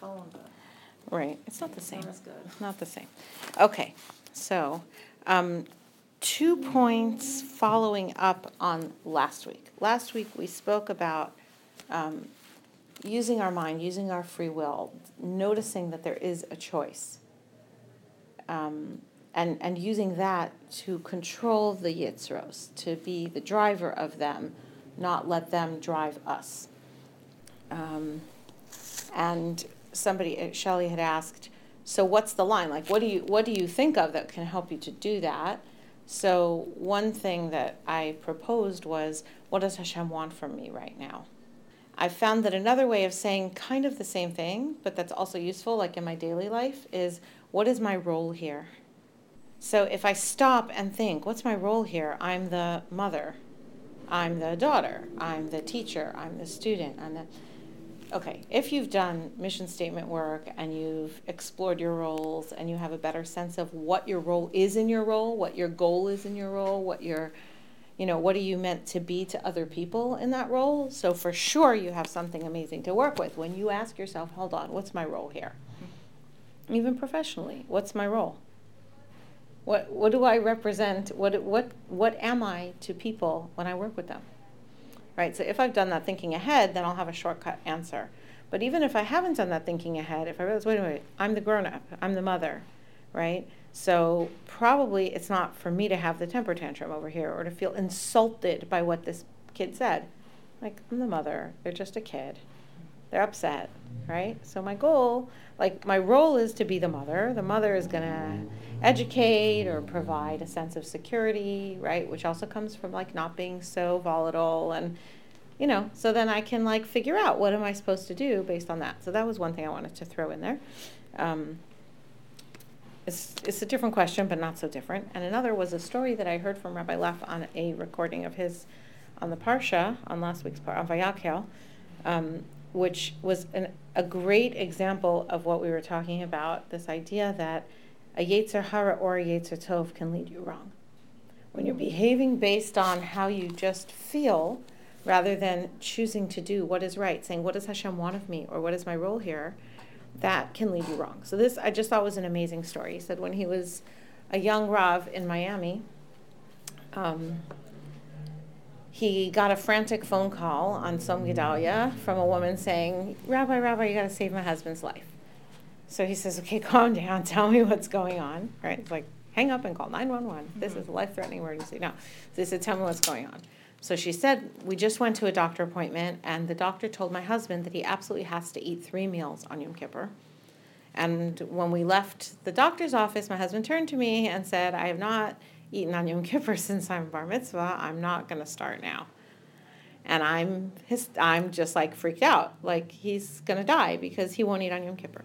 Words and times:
phone, 0.00 0.24
but 0.32 0.46
Right, 1.10 1.38
it's 1.46 1.60
not 1.60 1.74
the 1.74 1.80
same. 1.80 2.00
not 2.00 2.10
as 2.10 2.20
good. 2.20 2.60
Not 2.60 2.78
the 2.78 2.86
same. 2.86 3.06
Okay, 3.58 3.94
so, 4.34 4.82
um, 5.26 5.64
two 6.20 6.56
points 6.56 7.40
following 7.40 8.12
up 8.16 8.52
on 8.60 8.92
last 9.04 9.46
week. 9.46 9.68
Last 9.80 10.12
week, 10.12 10.28
we 10.36 10.46
spoke 10.46 10.90
about, 10.90 11.32
um, 11.88 12.28
using 13.04 13.40
our 13.40 13.50
mind, 13.50 13.80
using 13.80 14.10
our 14.10 14.22
free 14.22 14.48
will, 14.50 14.92
noticing 15.18 15.90
that 15.92 16.02
there 16.02 16.16
is 16.16 16.44
a 16.50 16.56
choice. 16.56 17.18
Um, 18.48 19.00
and, 19.34 19.56
and 19.60 19.78
using 19.78 20.16
that 20.16 20.52
to 20.70 20.98
control 21.00 21.74
the 21.74 21.90
yitzros, 21.94 22.74
to 22.76 22.96
be 22.96 23.28
the 23.28 23.40
driver 23.40 23.90
of 23.90 24.18
them, 24.18 24.54
not 24.96 25.28
let 25.28 25.50
them 25.50 25.78
drive 25.80 26.18
us. 26.26 26.68
Um, 27.70 28.20
and 29.14 29.64
somebody, 29.92 30.40
uh, 30.40 30.52
Shelley 30.52 30.88
had 30.88 30.98
asked, 30.98 31.50
so 31.84 32.04
what's 32.04 32.34
the 32.34 32.44
line? 32.44 32.68
Like, 32.68 32.88
what 32.88 33.00
do 33.00 33.06
you 33.06 33.20
what 33.20 33.44
do 33.44 33.52
you 33.52 33.66
think 33.66 33.96
of 33.96 34.12
that 34.12 34.28
can 34.28 34.44
help 34.44 34.70
you 34.70 34.78
to 34.78 34.90
do 34.90 35.20
that? 35.20 35.60
So 36.06 36.68
one 36.74 37.12
thing 37.12 37.50
that 37.50 37.80
I 37.86 38.16
proposed 38.22 38.84
was, 38.84 39.24
what 39.50 39.60
does 39.60 39.76
Hashem 39.76 40.08
want 40.08 40.32
from 40.32 40.56
me 40.56 40.70
right 40.70 40.98
now? 40.98 41.26
I 41.96 42.08
found 42.08 42.44
that 42.44 42.54
another 42.54 42.86
way 42.86 43.04
of 43.04 43.12
saying 43.12 43.50
kind 43.50 43.84
of 43.84 43.98
the 43.98 44.04
same 44.04 44.32
thing, 44.32 44.76
but 44.84 44.96
that's 44.96 45.12
also 45.12 45.36
useful, 45.36 45.76
like 45.76 45.96
in 45.96 46.04
my 46.04 46.14
daily 46.14 46.48
life, 46.48 46.86
is 46.92 47.20
what 47.50 47.66
is 47.66 47.80
my 47.80 47.96
role 47.96 48.32
here? 48.32 48.68
So 49.60 49.84
if 49.84 50.04
I 50.04 50.12
stop 50.12 50.70
and 50.72 50.94
think, 50.94 51.26
what's 51.26 51.44
my 51.44 51.54
role 51.54 51.82
here? 51.82 52.16
I'm 52.20 52.50
the 52.50 52.82
mother, 52.90 53.34
I'm 54.08 54.38
the 54.38 54.56
daughter, 54.56 55.08
I'm 55.18 55.50
the 55.50 55.60
teacher, 55.60 56.14
I'm 56.16 56.38
the 56.38 56.46
student, 56.46 57.00
I'm 57.00 57.14
the 57.14 57.26
okay, 58.12 58.42
if 58.50 58.72
you've 58.72 58.90
done 58.90 59.32
mission 59.36 59.68
statement 59.68 60.08
work 60.08 60.48
and 60.56 60.76
you've 60.76 61.20
explored 61.26 61.80
your 61.80 61.94
roles 61.94 62.52
and 62.52 62.70
you 62.70 62.76
have 62.76 62.92
a 62.92 62.98
better 62.98 63.24
sense 63.24 63.58
of 63.58 63.72
what 63.74 64.08
your 64.08 64.20
role 64.20 64.50
is 64.52 64.76
in 64.76 64.88
your 64.88 65.04
role, 65.04 65.36
what 65.36 65.56
your 65.56 65.68
goal 65.68 66.08
is 66.08 66.24
in 66.24 66.34
your 66.34 66.50
role, 66.50 66.82
what 66.82 67.02
your, 67.02 67.32
you 67.96 68.06
know, 68.06 68.18
what 68.18 68.34
are 68.36 68.40
you 68.40 68.56
meant 68.56 68.86
to 68.86 69.00
be 69.00 69.24
to 69.26 69.46
other 69.46 69.66
people 69.66 70.16
in 70.16 70.30
that 70.30 70.50
role? 70.50 70.90
So 70.90 71.12
for 71.12 71.32
sure 71.32 71.74
you 71.74 71.92
have 71.92 72.06
something 72.06 72.42
amazing 72.42 72.82
to 72.84 72.94
work 72.94 73.18
with 73.18 73.36
when 73.36 73.54
you 73.54 73.70
ask 73.70 73.98
yourself, 73.98 74.30
hold 74.32 74.54
on, 74.54 74.70
what's 74.70 74.94
my 74.94 75.04
role 75.04 75.28
here? 75.28 75.52
Even 76.70 76.96
professionally, 76.98 77.64
what's 77.68 77.94
my 77.94 78.06
role? 78.06 78.38
What, 79.64 79.90
what 79.90 80.12
do 80.12 80.24
I 80.24 80.38
represent? 80.38 81.14
What, 81.14 81.42
what, 81.42 81.72
what 81.88 82.16
am 82.20 82.42
I 82.42 82.72
to 82.80 82.94
people 82.94 83.50
when 83.54 83.66
I 83.66 83.74
work 83.74 83.96
with 83.96 84.08
them? 84.08 84.22
Right? 85.18 85.36
So 85.36 85.42
if 85.42 85.58
I've 85.58 85.74
done 85.74 85.90
that 85.90 86.06
thinking 86.06 86.32
ahead, 86.32 86.72
then 86.74 86.84
I'll 86.84 86.94
have 86.94 87.08
a 87.08 87.12
shortcut 87.12 87.58
answer. 87.66 88.08
But 88.50 88.62
even 88.62 88.84
if 88.84 88.94
I 88.94 89.02
haven't 89.02 89.36
done 89.36 89.50
that 89.50 89.66
thinking 89.66 89.98
ahead, 89.98 90.28
if 90.28 90.40
I 90.40 90.44
realize, 90.44 90.64
wait 90.64 90.78
a 90.78 90.82
minute, 90.82 91.02
I'm 91.18 91.34
the 91.34 91.40
grown 91.40 91.66
up, 91.66 91.82
I'm 92.00 92.14
the 92.14 92.22
mother, 92.22 92.62
right? 93.12 93.46
So 93.72 94.30
probably 94.46 95.12
it's 95.12 95.28
not 95.28 95.56
for 95.56 95.72
me 95.72 95.88
to 95.88 95.96
have 95.96 96.20
the 96.20 96.26
temper 96.26 96.54
tantrum 96.54 96.92
over 96.92 97.08
here 97.08 97.34
or 97.34 97.42
to 97.42 97.50
feel 97.50 97.72
insulted 97.72 98.70
by 98.70 98.80
what 98.80 99.04
this 99.04 99.24
kid 99.54 99.76
said. 99.76 100.06
Like, 100.62 100.80
I'm 100.90 101.00
the 101.00 101.06
mother, 101.06 101.52
they're 101.62 101.72
just 101.72 101.96
a 101.96 102.00
kid. 102.00 102.38
They're 103.10 103.22
upset, 103.22 103.70
right? 104.06 104.36
So 104.46 104.62
my 104.62 104.74
goal, 104.74 105.30
like 105.58 105.84
my 105.84 105.98
role 105.98 106.36
is 106.36 106.52
to 106.54 106.64
be 106.64 106.78
the 106.78 106.88
mother. 106.88 107.32
The 107.34 107.42
mother 107.42 107.74
is 107.74 107.86
to 107.88 108.46
educate 108.82 109.66
or 109.66 109.80
provide 109.80 110.42
a 110.42 110.46
sense 110.46 110.76
of 110.76 110.84
security, 110.84 111.76
right? 111.80 112.08
Which 112.08 112.24
also 112.24 112.46
comes 112.46 112.74
from 112.74 112.92
like 112.92 113.14
not 113.14 113.36
being 113.36 113.62
so 113.62 113.98
volatile 113.98 114.72
and 114.72 114.96
you 115.58 115.66
know, 115.66 115.90
so 115.92 116.12
then 116.12 116.28
I 116.28 116.40
can 116.40 116.64
like 116.64 116.86
figure 116.86 117.16
out 117.16 117.40
what 117.40 117.52
am 117.52 117.64
I 117.64 117.72
supposed 117.72 118.06
to 118.08 118.14
do 118.14 118.44
based 118.44 118.70
on 118.70 118.78
that. 118.78 119.02
So 119.02 119.10
that 119.10 119.26
was 119.26 119.38
one 119.38 119.54
thing 119.54 119.66
I 119.66 119.68
wanted 119.68 119.94
to 119.96 120.04
throw 120.04 120.30
in 120.30 120.40
there. 120.40 120.60
Um, 121.16 121.58
it's, 123.06 123.34
it's 123.44 123.60
a 123.62 123.66
different 123.66 123.92
question, 123.92 124.28
but 124.28 124.38
not 124.38 124.58
so 124.58 124.68
different. 124.68 125.08
And 125.14 125.24
another 125.24 125.54
was 125.54 125.72
a 125.72 125.78
story 125.78 126.14
that 126.14 126.28
I 126.28 126.38
heard 126.38 126.58
from 126.58 126.74
Rabbi 126.74 126.94
Leff 126.94 127.16
on 127.26 127.48
a 127.54 127.74
recording 127.74 128.24
of 128.24 128.34
his 128.36 128.66
on 129.20 129.30
the 129.30 129.36
Parsha, 129.36 129.96
on 130.06 130.20
last 130.20 130.44
week's 130.44 130.60
Parsha, 130.60 130.78
on 130.78 130.86
Vayakhel, 130.86 131.44
um, 132.04 132.44
which 132.72 133.14
was 133.20 133.46
an, 133.52 133.72
a 133.96 134.02
great 134.02 134.54
example 134.54 135.26
of 135.28 135.44
what 135.44 135.60
we 135.60 135.70
were 135.70 135.80
talking 135.80 136.22
about 136.22 136.70
this 136.70 136.88
idea 136.88 137.34
that 137.36 137.66
a 138.18 138.26
Yetzer 138.26 138.64
Hara 138.64 138.94
or 138.94 139.16
a 139.16 139.24
Yetzer 139.24 139.64
Tov 139.64 139.94
can 139.94 140.12
lead 140.12 140.28
you 140.28 140.40
wrong. 140.40 140.72
When 141.52 141.64
you're 141.64 141.74
behaving 141.74 142.38
based 142.38 142.76
on 142.76 143.00
how 143.00 143.28
you 143.28 143.48
just 143.48 143.90
feel, 143.90 144.60
rather 145.04 145.36
than 145.36 145.70
choosing 145.80 146.28
to 146.28 146.40
do 146.40 146.64
what 146.64 146.82
is 146.82 146.98
right, 146.98 147.24
saying, 147.24 147.44
What 147.44 147.54
does 147.54 147.66
Hashem 147.66 147.96
want 147.96 148.16
of 148.16 148.28
me? 148.28 148.46
or 148.50 148.60
What 148.60 148.74
is 148.74 148.84
my 148.84 148.96
role 148.96 149.18
here? 149.18 149.54
that 150.20 150.52
can 150.52 150.72
lead 150.72 150.88
you 150.88 150.94
wrong. 150.96 151.20
So, 151.22 151.36
this 151.36 151.56
I 151.58 151.70
just 151.70 151.90
thought 151.90 152.02
was 152.02 152.16
an 152.16 152.24
amazing 152.24 152.64
story. 152.64 152.94
He 152.94 153.00
said 153.00 153.20
when 153.20 153.34
he 153.34 153.46
was 153.46 153.82
a 154.32 154.38
young 154.38 154.68
Rav 154.68 155.08
in 155.08 155.28
Miami, 155.28 155.82
um, 156.94 157.36
he 158.90 159.30
got 159.30 159.52
a 159.52 159.56
frantic 159.56 160.04
phone 160.04 160.30
call 160.30 160.72
on 160.72 160.98
Tzom 160.98 161.32
Gedalia 161.32 161.94
from 161.98 162.18
a 162.18 162.26
woman 162.26 162.56
saying, 162.56 163.14
Rabbi, 163.26 163.58
Rabbi, 163.58 163.86
you 163.86 163.94
got 163.94 164.02
to 164.02 164.10
save 164.10 164.32
my 164.32 164.42
husband's 164.42 164.82
life. 164.82 165.07
So 165.88 166.06
he 166.06 166.14
says, 166.14 166.38
okay, 166.40 166.60
calm 166.60 166.94
down, 166.94 167.24
tell 167.24 167.50
me 167.50 167.62
what's 167.62 167.88
going 167.88 168.20
on. 168.20 168.50
Right? 168.62 168.78
It's 168.78 168.90
like, 168.90 169.06
hang 169.32 169.50
up 169.50 169.64
and 169.64 169.74
call 169.74 169.90
911. 169.90 170.44
Mm-hmm. 170.44 170.60
This 170.60 170.76
is 170.76 170.88
a 170.88 170.92
life 170.92 171.14
threatening 171.14 171.40
emergency. 171.40 171.78
No. 171.78 171.92
So 172.34 172.42
he 172.42 172.44
said, 172.44 172.62
tell 172.62 172.76
me 172.76 172.82
what's 172.82 173.00
going 173.00 173.26
on. 173.26 173.40
So 173.80 173.94
she 173.94 174.12
said, 174.12 174.50
we 174.64 174.74
just 174.74 174.98
went 174.98 175.14
to 175.16 175.26
a 175.26 175.32
doctor 175.32 175.62
appointment, 175.62 176.18
and 176.24 176.48
the 176.48 176.54
doctor 176.54 176.88
told 176.88 177.12
my 177.12 177.20
husband 177.20 177.64
that 177.64 177.72
he 177.72 177.84
absolutely 177.84 178.24
has 178.24 178.50
to 178.52 178.62
eat 178.62 178.84
three 178.84 179.06
meals 179.06 179.46
on 179.50 179.60
Yom 179.60 179.72
Kippur. 179.74 180.10
And 180.94 181.38
when 181.48 181.70
we 181.70 181.84
left 181.84 182.44
the 182.44 182.50
doctor's 182.50 182.92
office, 182.92 183.30
my 183.30 183.36
husband 183.36 183.64
turned 183.64 183.88
to 183.90 183.96
me 183.96 184.26
and 184.26 184.44
said, 184.44 184.74
I 184.74 184.88
have 184.88 184.98
not 184.98 185.36
eaten 185.70 185.94
on 185.94 186.08
Yom 186.08 186.24
Kippur 186.24 186.56
since 186.56 186.90
I'm 186.90 187.08
bar 187.08 187.24
mitzvah. 187.24 187.76
I'm 187.78 188.00
not 188.00 188.28
going 188.28 188.40
to 188.40 188.46
start 188.46 188.82
now. 188.82 189.06
And 190.04 190.22
I'm 190.22 190.72
his, 190.86 191.08
I'm 191.18 191.52
just 191.52 191.76
like 191.76 191.94
freaked 191.94 192.22
out, 192.22 192.54
like 192.62 192.90
he's 192.90 193.40
going 193.42 193.58
to 193.58 193.64
die 193.64 193.96
because 193.96 194.32
he 194.32 194.42
won't 194.42 194.62
eat 194.62 194.72
on 194.72 194.82
Yom 194.82 194.96
Kippur. 194.96 195.24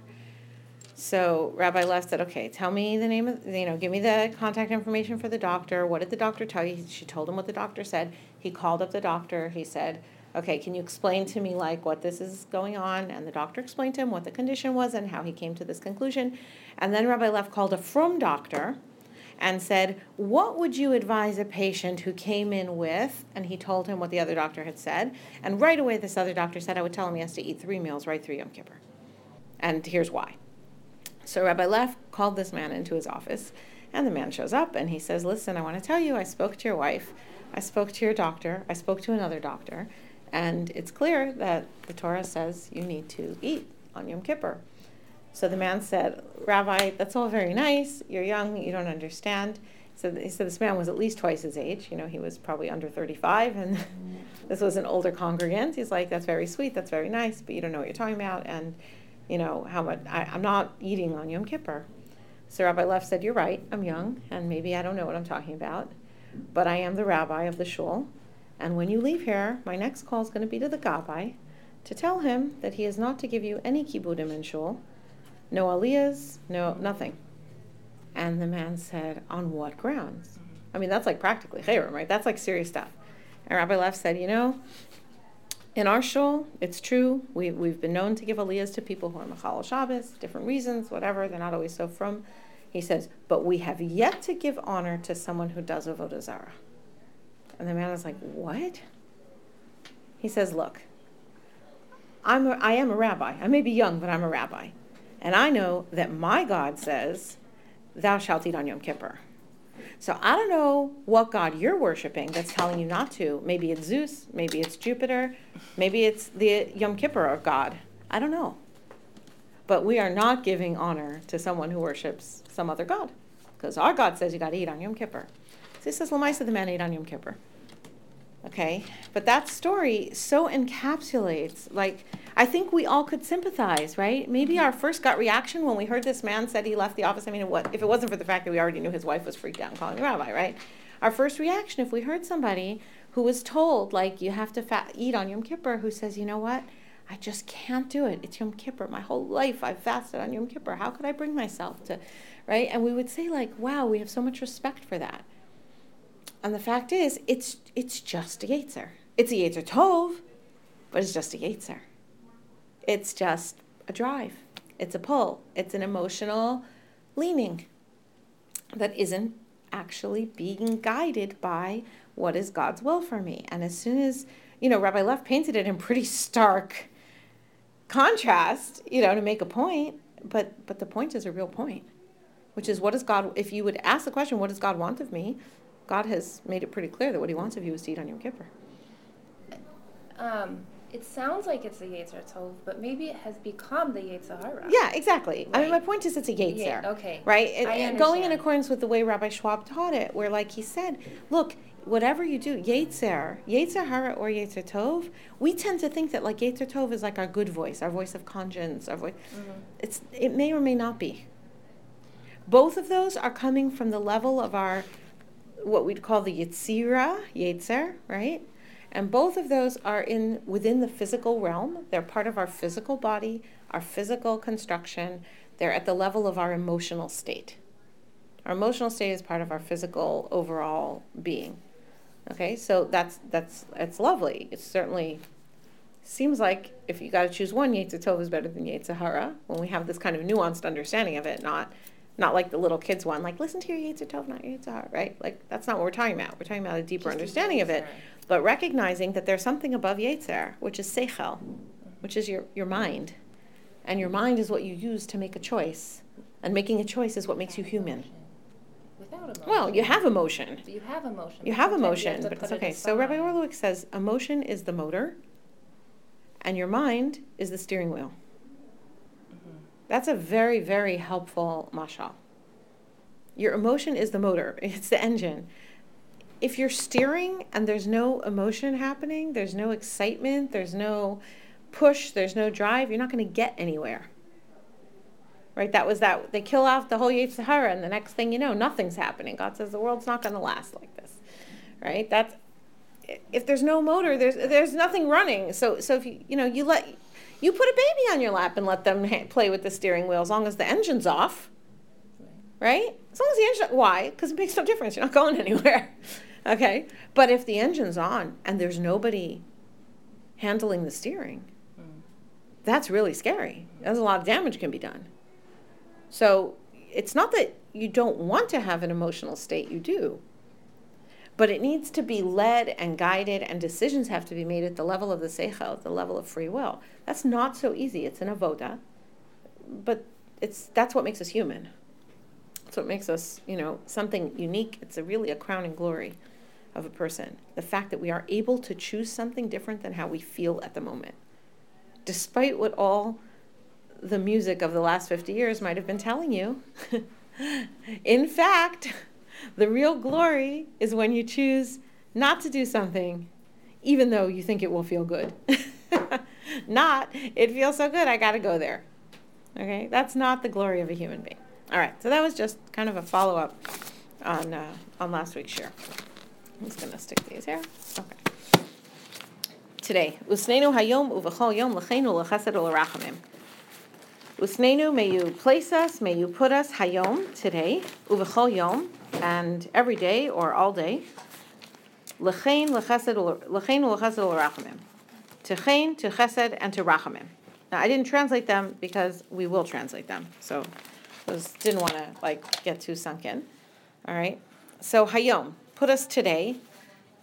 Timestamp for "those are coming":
212.87-213.71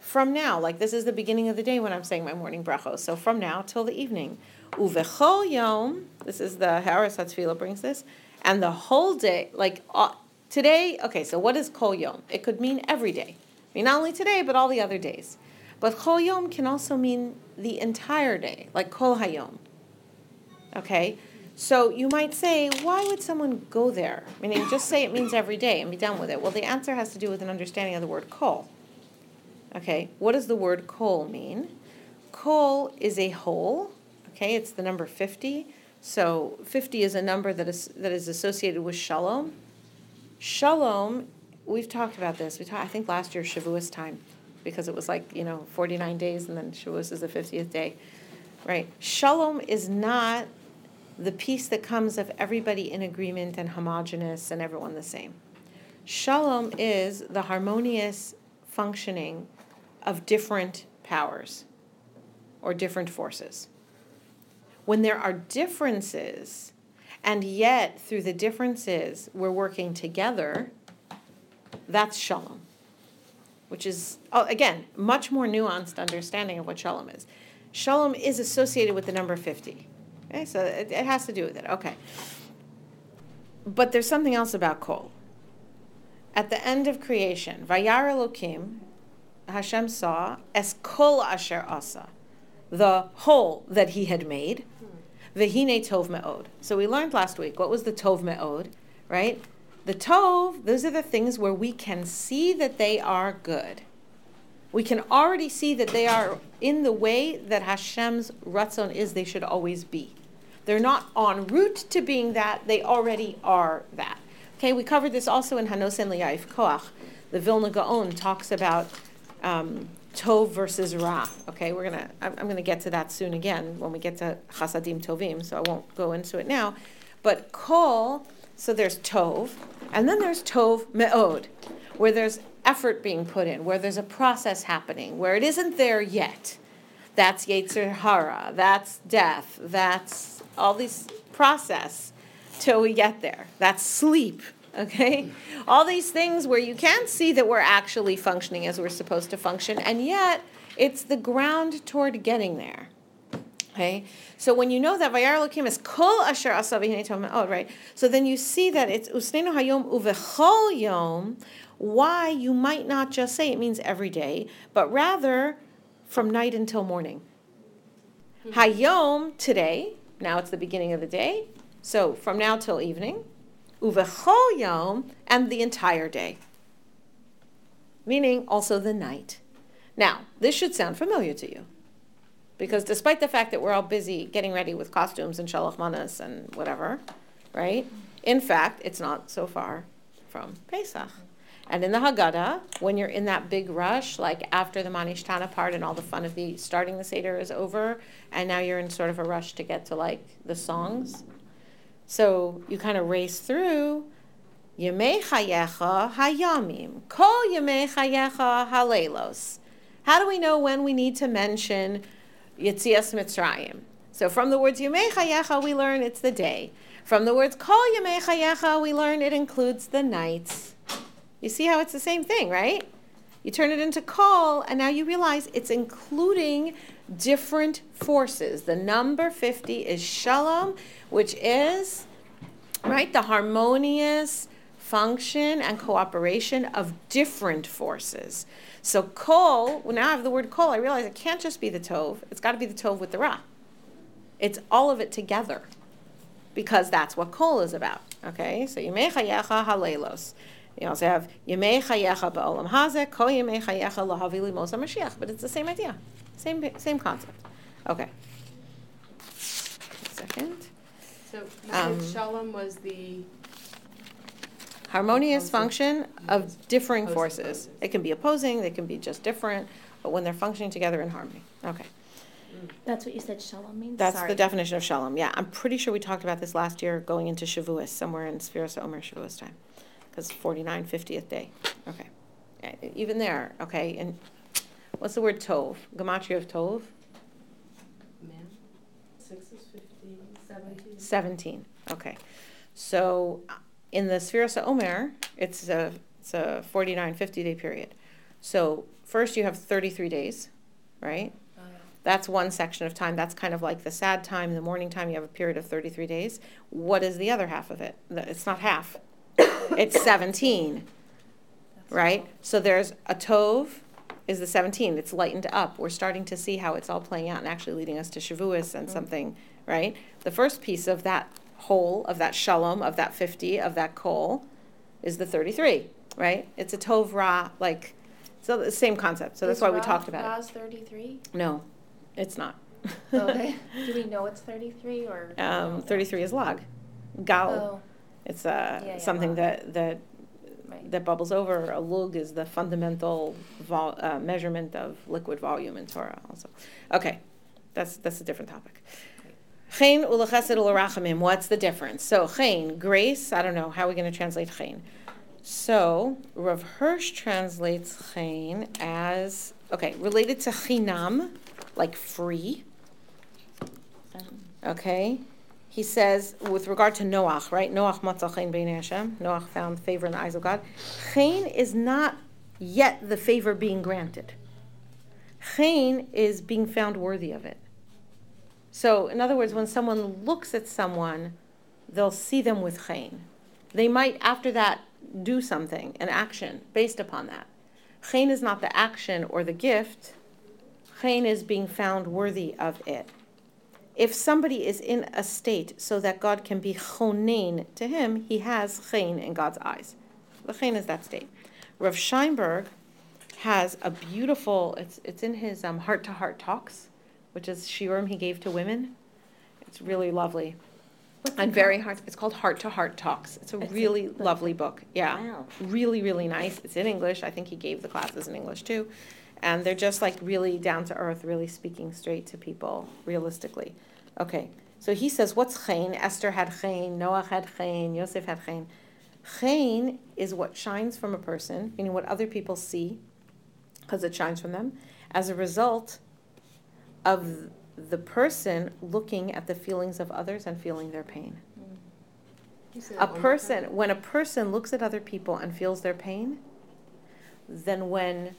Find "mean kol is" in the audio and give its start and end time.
31.28-33.18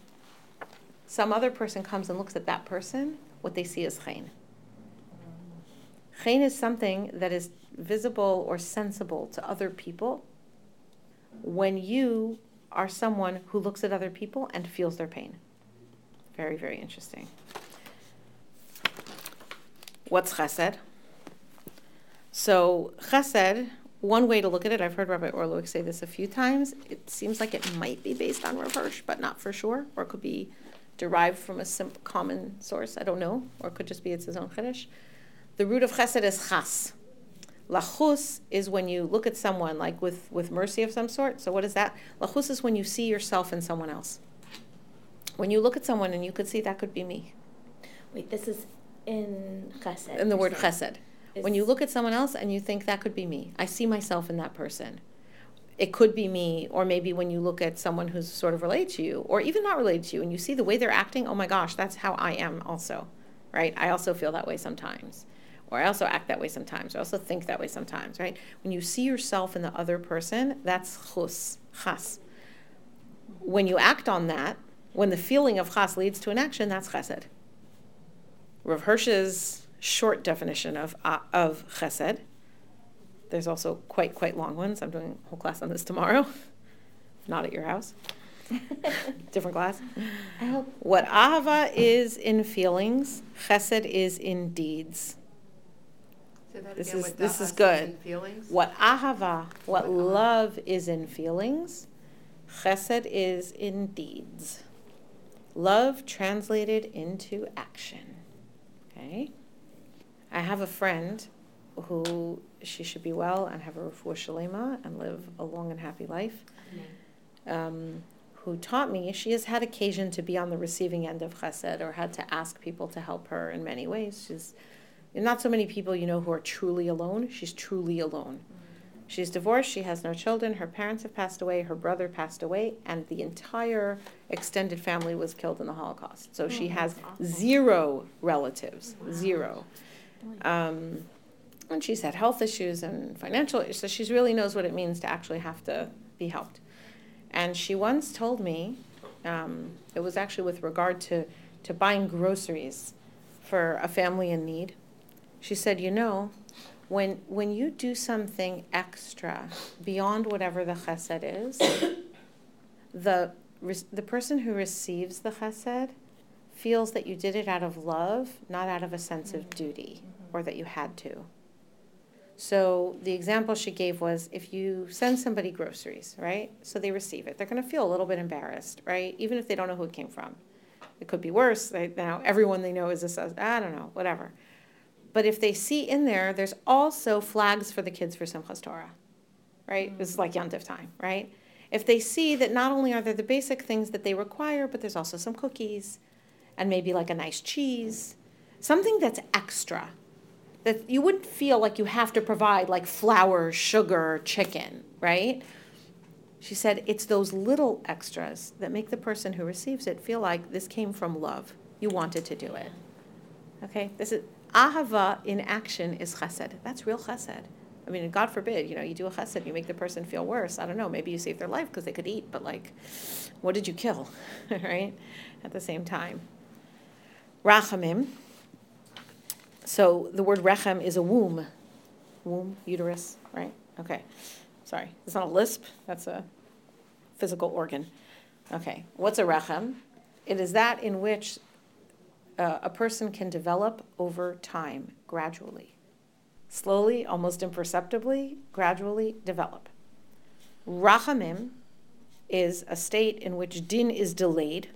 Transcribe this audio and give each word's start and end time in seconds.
some 1.07 1.33
other 1.33 1.49
person 1.49 1.81
comes 1.81 2.09
and 2.09 2.19
looks 2.19 2.35
at 2.35 2.45
that 2.45 2.65
person, 2.65 3.17
what 3.41 3.55
they 3.55 3.63
see 3.63 3.83
is 3.83 3.99
chen. 4.05 4.29
Chen 6.23 6.41
is 6.41 6.57
something 6.57 7.09
that 7.13 7.31
is 7.31 7.49
visible 7.77 8.45
or 8.47 8.57
sensible 8.57 9.27
to 9.27 9.47
other 9.47 9.69
people 9.69 10.25
when 11.41 11.77
you 11.77 12.37
are 12.71 12.87
someone 12.87 13.39
who 13.47 13.59
looks 13.59 13.83
at 13.83 13.91
other 13.91 14.09
people 14.09 14.49
and 14.53 14.67
feels 14.67 14.97
their 14.97 15.07
pain. 15.07 15.37
Very, 16.35 16.55
very 16.55 16.77
interesting. 16.77 17.27
What's 20.07 20.33
chesed? 20.33 20.75
So, 22.31 22.93
chesed, 23.01 23.69
one 24.01 24.27
way 24.27 24.41
to 24.41 24.49
look 24.49 24.65
at 24.65 24.71
it, 24.71 24.81
I've 24.81 24.95
heard 24.95 25.09
Rabbi 25.09 25.31
Orlowek 25.31 25.67
say 25.67 25.81
this 25.81 26.01
a 26.01 26.07
few 26.07 26.27
times. 26.27 26.73
It 26.89 27.09
seems 27.09 27.39
like 27.39 27.53
it 27.53 27.75
might 27.75 28.03
be 28.03 28.13
based 28.13 28.45
on 28.45 28.57
Rav 28.57 28.73
Hirsch, 28.73 29.03
but 29.05 29.19
not 29.19 29.39
for 29.39 29.51
sure, 29.53 29.85
or 29.95 30.03
it 30.03 30.09
could 30.09 30.21
be 30.21 30.49
derived 30.97 31.37
from 31.37 31.59
a 31.59 31.65
sim- 31.65 31.91
common 32.03 32.59
source. 32.61 32.97
I 32.97 33.03
don't 33.03 33.19
know, 33.19 33.43
or 33.59 33.69
it 33.69 33.75
could 33.75 33.87
just 33.87 34.03
be 34.03 34.11
it's 34.11 34.25
his 34.25 34.37
own 34.37 34.49
chiddush. 34.49 34.85
The 35.57 35.65
root 35.65 35.83
of 35.83 35.91
chesed 35.93 36.23
is 36.23 36.49
chas. 36.49 36.93
Lachus 37.69 38.41
is 38.49 38.69
when 38.69 38.87
you 38.87 39.03
look 39.03 39.25
at 39.25 39.37
someone 39.37 39.77
like 39.77 40.01
with, 40.01 40.29
with 40.31 40.51
mercy 40.51 40.83
of 40.83 40.91
some 40.91 41.07
sort. 41.07 41.39
So 41.39 41.51
what 41.51 41.63
is 41.63 41.73
that? 41.73 41.95
Lachus 42.19 42.49
is 42.49 42.61
when 42.63 42.75
you 42.75 42.83
see 42.83 43.07
yourself 43.07 43.53
in 43.53 43.61
someone 43.61 43.89
else. 43.89 44.19
When 45.37 45.51
you 45.51 45.61
look 45.61 45.77
at 45.77 45.85
someone 45.85 46.13
and 46.13 46.25
you 46.25 46.31
could 46.31 46.47
see 46.47 46.59
that 46.61 46.77
could 46.77 46.93
be 46.93 47.03
me. 47.03 47.33
Wait, 48.13 48.29
this 48.29 48.47
is 48.47 48.67
in 49.05 49.71
chesed. 49.79 50.17
In 50.17 50.29
the 50.29 50.37
word 50.37 50.53
chesed. 50.53 50.97
When 51.39 51.53
you 51.53 51.63
look 51.63 51.81
at 51.81 51.89
someone 51.89 52.11
else 52.11 52.35
and 52.35 52.51
you 52.53 52.59
think 52.59 52.85
that 52.85 52.99
could 52.99 53.15
be 53.15 53.25
me, 53.25 53.53
I 53.57 53.65
see 53.65 53.85
myself 53.85 54.29
in 54.29 54.35
that 54.37 54.53
person. 54.53 54.99
It 55.77 55.93
could 55.93 56.13
be 56.13 56.27
me, 56.27 56.67
or 56.69 56.83
maybe 56.83 57.13
when 57.13 57.31
you 57.31 57.39
look 57.39 57.61
at 57.61 57.79
someone 57.79 58.09
who's 58.09 58.31
sort 58.31 58.53
of 58.53 58.61
related 58.61 58.89
to 58.95 59.03
you, 59.03 59.21
or 59.21 59.39
even 59.39 59.63
not 59.63 59.77
related 59.77 60.03
to 60.09 60.17
you, 60.17 60.21
and 60.21 60.31
you 60.31 60.37
see 60.37 60.53
the 60.53 60.63
way 60.63 60.75
they're 60.75 60.91
acting, 60.91 61.25
oh 61.25 61.33
my 61.33 61.47
gosh, 61.47 61.75
that's 61.75 61.95
how 61.95 62.13
I 62.15 62.33
am 62.33 62.61
also, 62.65 63.07
right? 63.53 63.73
I 63.77 63.89
also 63.89 64.13
feel 64.13 64.33
that 64.33 64.45
way 64.45 64.57
sometimes. 64.57 65.25
Or 65.71 65.79
I 65.79 65.85
also 65.85 66.05
act 66.05 66.27
that 66.27 66.39
way 66.39 66.49
sometimes. 66.49 66.93
or 66.93 66.97
I 66.97 66.99
also 66.99 67.17
think 67.17 67.45
that 67.45 67.59
way 67.59 67.67
sometimes, 67.67 68.19
right? 68.19 68.37
When 68.63 68.73
you 68.73 68.81
see 68.81 69.03
yourself 69.03 69.55
in 69.55 69.61
the 69.61 69.73
other 69.73 69.97
person, 69.97 70.59
that's 70.65 71.13
chus, 71.13 71.57
chas. 71.83 72.19
When 73.39 73.67
you 73.67 73.77
act 73.77 74.09
on 74.09 74.27
that, 74.27 74.57
when 74.91 75.09
the 75.09 75.17
feeling 75.17 75.57
of 75.57 75.73
chas 75.73 75.95
leads 75.95 76.19
to 76.19 76.29
an 76.29 76.37
action, 76.37 76.67
that's 76.67 76.89
chesed. 76.89 77.23
Rav 78.65 78.83
Hirsch's 78.83 79.65
short 79.79 80.23
definition 80.23 80.75
of 80.75 80.93
uh, 81.03 81.19
of 81.33 81.65
chesed. 81.79 82.19
There's 83.29 83.47
also 83.47 83.75
quite 83.87 84.13
quite 84.13 84.37
long 84.37 84.57
ones. 84.57 84.81
I'm 84.81 84.91
doing 84.91 85.17
a 85.25 85.29
whole 85.29 85.39
class 85.39 85.61
on 85.61 85.69
this 85.69 85.85
tomorrow. 85.85 86.25
Not 87.27 87.45
at 87.45 87.53
your 87.53 87.63
house. 87.63 87.93
Different 89.31 89.55
class. 89.55 89.81
What 90.79 91.05
ahava 91.05 91.71
is 91.73 92.17
in 92.17 92.43
feelings, 92.43 93.23
chesed 93.47 93.85
is 93.85 94.17
in 94.17 94.53
deeds. 94.53 95.15
Say 96.53 96.59
that 96.61 96.75
this 96.75 96.89
again 96.93 96.99
is- 97.05 97.13
this 97.13 97.41
is 97.41 97.51
good. 97.51 97.83
and 97.83 97.99
Feelings? 97.99 98.49
What 98.49 98.73
ahava, 98.75 99.45
what 99.65 99.85
What 99.85 99.85
ahava. 99.85 100.13
love 100.13 100.59
is 100.65 100.87
in 100.87 101.07
feelings, 101.07 101.87
chesed 102.49 103.05
is 103.09 103.51
in 103.51 103.87
deeds. 103.87 104.63
Love 105.55 106.05
translated 106.05 106.85
into 106.85 107.47
action. 107.57 108.15
Okay? 108.91 109.31
I 110.31 110.39
have 110.41 110.61
a 110.61 110.67
friend 110.67 111.25
who 111.75 112.41
she 112.61 112.83
should 112.83 113.03
be 113.03 113.13
well 113.13 113.45
and 113.45 113.61
have 113.63 113.75
a 113.77 113.79
refuah 113.81 114.13
shalema 114.15 114.83
and 114.85 114.97
live 114.97 115.29
a 115.39 115.43
long 115.43 115.71
and 115.71 115.79
happy 115.79 116.05
life. 116.05 116.45
Um, 117.47 118.03
who 118.43 118.55
taught 118.57 118.91
me 118.91 119.11
she 119.13 119.31
has 119.31 119.45
had 119.45 119.61
occasion 119.63 120.09
to 120.11 120.21
be 120.21 120.37
on 120.37 120.49
the 120.49 120.57
receiving 120.57 121.05
end 121.07 121.21
of 121.21 121.39
chesed 121.39 121.79
or 121.81 121.93
had 121.93 122.11
to 122.13 122.33
ask 122.33 122.59
people 122.59 122.87
to 122.89 122.99
help 123.01 123.27
her 123.29 123.51
in 123.51 123.63
many 123.63 123.87
ways. 123.87 124.25
She's 124.27 124.53
not 125.13 125.41
so 125.41 125.49
many 125.49 125.65
people 125.65 125.95
you 125.95 126.05
know 126.07 126.21
who 126.21 126.31
are 126.31 126.39
truly 126.39 126.87
alone. 126.87 127.29
She's 127.29 127.53
truly 127.53 127.99
alone. 127.99 128.41
She's 129.07 129.29
divorced, 129.29 129.69
she 129.69 129.81
has 129.81 130.05
no 130.05 130.13
children, 130.13 130.53
her 130.53 130.67
parents 130.67 131.03
have 131.03 131.13
passed 131.13 131.41
away, 131.41 131.63
her 131.63 131.75
brother 131.75 132.07
passed 132.07 132.41
away, 132.41 132.75
and 132.85 133.05
the 133.09 133.21
entire 133.21 133.99
extended 134.29 134.79
family 134.79 135.15
was 135.15 135.33
killed 135.33 135.59
in 135.59 135.67
the 135.67 135.73
Holocaust. 135.73 136.33
So 136.33 136.47
she 136.47 136.67
Oh, 136.67 136.71
has 136.75 136.95
awful. 137.05 137.25
zero 137.25 138.05
relatives, 138.21 138.95
Wow. 139.05 139.11
zero. 139.11 139.65
Um, 140.43 141.03
and 141.69 141.83
she's 141.83 142.03
had 142.03 142.15
health 142.15 142.41
issues 142.41 142.83
and 142.83 143.17
financial 143.19 143.59
issues, 143.59 143.79
so 143.79 143.87
she 143.87 144.05
really 144.13 144.33
knows 144.33 144.55
what 144.55 144.63
it 144.63 144.73
means 144.73 145.01
to 145.01 145.09
actually 145.09 145.39
have 145.39 145.61
to 145.65 145.89
be 146.17 146.29
helped. 146.29 146.61
And 147.31 147.57
she 147.57 147.75
once 147.75 148.13
told 148.13 148.39
me, 148.39 148.77
um, 149.25 149.71
it 149.93 149.99
was 149.99 150.15
actually 150.15 150.45
with 150.45 150.63
regard 150.63 151.01
to, 151.01 151.25
to 151.63 151.73
buying 151.73 152.07
groceries 152.07 152.93
for 153.41 153.77
a 153.83 153.89
family 153.89 154.31
in 154.31 154.45
need. 154.45 154.73
She 155.41 155.55
said, 155.55 155.81
you 155.81 155.91
know, 155.91 156.29
when 156.87 157.21
when 157.27 157.51
you 157.51 157.71
do 157.71 157.95
something 157.95 158.63
extra 158.71 159.49
beyond 159.83 160.31
whatever 160.31 160.63
the 160.63 160.73
chesed 160.73 161.21
is, 161.23 161.57
the 162.93 163.31
the 163.91 164.01
person 164.01 164.39
who 164.39 164.53
receives 164.53 165.19
the 165.19 165.31
chesed 165.31 165.89
feels 166.53 166.91
that 166.91 167.07
you 167.07 167.15
did 167.15 167.35
it 167.35 167.47
out 167.47 167.63
of 167.63 167.75
love, 167.77 168.29
not 168.47 168.69
out 168.69 168.83
of 168.83 168.93
a 168.93 168.97
sense 168.97 169.33
of 169.33 169.49
duty 169.49 170.03
or 170.31 170.43
that 170.43 170.55
you 170.55 170.65
had 170.65 170.95
to. 170.95 171.25
So 172.37 172.97
the 173.03 173.13
example 173.13 173.55
she 173.55 173.71
gave 173.71 174.01
was 174.01 174.29
if 174.31 174.53
you 174.53 174.87
send 174.89 175.19
somebody 175.19 175.51
groceries, 175.51 176.15
right? 176.17 176.51
So 176.63 176.79
they 176.79 176.91
receive 176.91 177.27
it. 177.27 177.37
They're 177.37 177.47
going 177.47 177.61
to 177.61 177.67
feel 177.67 177.85
a 177.85 177.91
little 177.91 178.05
bit 178.05 178.17
embarrassed, 178.17 178.81
right? 178.85 179.15
Even 179.17 179.37
if 179.37 179.47
they 179.47 179.55
don't 179.55 179.67
know 179.67 179.75
who 179.75 179.83
it 179.83 179.93
came 179.93 180.07
from. 180.07 180.35
It 180.99 181.07
could 181.07 181.21
be 181.21 181.31
worse. 181.31 181.69
They, 181.69 181.91
now 181.95 182.21
everyone 182.25 182.61
they 182.61 182.71
know 182.71 182.89
is 182.89 183.03
a 183.03 183.33
I 183.37 183.59
don't 183.59 183.75
know, 183.75 183.91
whatever. 183.93 184.31
But 185.13 185.25
if 185.25 185.39
they 185.39 185.53
see 185.53 185.87
in 185.87 186.05
there, 186.05 186.33
there's 186.33 186.53
also 186.65 187.19
flags 187.21 187.71
for 187.71 187.81
the 187.81 187.91
kids 187.91 188.15
for 188.15 188.25
Simchas 188.25 188.61
Torah, 188.61 188.91
right? 189.67 189.89
Mm-hmm. 189.89 189.97
This 189.97 190.09
is 190.09 190.17
like 190.17 190.33
Yantiv 190.33 190.63
time, 190.63 190.91
right? 191.01 191.31
If 191.71 191.85
they 191.85 191.99
see 191.99 192.35
that 192.35 192.51
not 192.51 192.71
only 192.71 192.93
are 192.93 193.01
there 193.01 193.13
the 193.13 193.23
basic 193.23 193.61
things 193.61 193.91
that 193.91 194.03
they 194.03 194.13
require, 194.13 194.67
but 194.67 194.81
there's 194.81 194.95
also 194.95 195.17
some 195.17 195.33
cookies 195.33 195.99
and 196.57 196.69
maybe 196.69 196.93
like 196.93 197.09
a 197.09 197.13
nice 197.13 197.41
cheese, 197.41 198.15
something 198.59 198.99
that's 198.99 199.19
extra 199.33 199.89
that 200.63 200.89
you 200.89 201.01
wouldn't 201.01 201.25
feel 201.25 201.59
like 201.59 201.79
you 201.79 201.85
have 201.85 202.13
to 202.13 202.21
provide 202.21 202.69
like 202.69 202.85
flour, 202.85 203.51
sugar, 203.51 204.21
chicken, 204.23 204.83
right? 204.99 205.41
She 206.39 206.55
said 206.55 206.83
it's 206.87 207.05
those 207.05 207.33
little 207.33 207.81
extras 207.85 208.53
that 208.59 208.71
make 208.71 208.89
the 208.89 208.97
person 208.97 209.33
who 209.33 209.45
receives 209.45 209.87
it 209.87 209.99
feel 209.99 210.19
like 210.19 210.51
this 210.51 210.67
came 210.67 210.93
from 210.93 211.19
love. 211.19 211.53
You 211.79 211.89
wanted 211.89 212.25
to 212.25 212.35
do 212.35 212.53
it. 212.53 212.71
Okay? 213.63 213.91
This 213.97 214.11
is 214.11 214.23
ahava 214.53 215.19
in 215.25 215.41
action 215.41 215.93
is 215.95 216.15
chesed. 216.15 216.51
That's 216.63 216.85
real 216.85 216.97
chesed. 216.97 217.43
I 217.87 217.89
mean, 217.89 218.09
God 218.09 218.27
forbid, 218.27 218.69
you 218.69 218.75
know, 218.75 218.81
you 218.81 218.93
do 218.93 219.07
a 219.07 219.11
chesed, 219.11 219.45
you 219.45 219.53
make 219.53 219.67
the 219.67 219.73
person 219.73 220.05
feel 220.05 220.25
worse. 220.25 220.59
I 220.59 220.65
don't 220.65 220.77
know, 220.77 220.89
maybe 220.89 221.11
you 221.11 221.17
save 221.17 221.39
their 221.39 221.47
life 221.47 221.67
because 221.67 221.83
they 221.83 221.91
could 221.91 222.07
eat, 222.07 222.25
but 222.31 222.43
like, 222.43 222.73
what 223.41 223.55
did 223.55 223.67
you 223.67 223.73
kill, 223.73 224.09
right? 224.49 224.93
At 225.43 225.51
the 225.51 225.59
same 225.59 225.83
time. 225.83 226.21
Rachamim, 227.43 228.07
so 229.65 230.09
the 230.13 230.23
word 230.23 230.39
rechem 230.39 230.81
is 230.81 230.95
a 230.95 231.01
womb, 231.01 231.47
womb, 232.23 232.55
uterus, 232.65 233.17
right? 233.33 233.51
Okay, 233.79 234.03
sorry, 234.63 234.89
it's 235.05 235.15
not 235.15 235.23
a 235.23 235.27
lisp, 235.27 235.63
that's 235.87 236.07
a 236.07 236.23
physical 237.17 237.49
organ. 237.49 237.87
Okay, 238.51 238.85
what's 238.95 239.17
a 239.17 239.23
rechem? 239.23 239.75
It 240.25 240.39
is 240.39 240.53
that 240.53 240.83
in 240.83 241.01
which 241.01 241.39
uh, 242.41 242.59
a 242.61 242.69
person 242.69 243.11
can 243.11 243.29
develop 243.29 243.85
over 243.99 244.35
time, 244.35 244.93
gradually. 245.07 245.75
Slowly, 246.49 247.05
almost 247.05 247.43
imperceptibly, 247.43 248.37
gradually 248.51 249.15
develop. 249.23 249.69
Rachamim 250.67 251.51
is 252.27 252.65
a 252.67 252.75
state 252.75 253.19
in 253.19 253.37
which 253.37 253.67
din 253.67 253.89
is 253.89 254.13
delayed, 254.13 254.69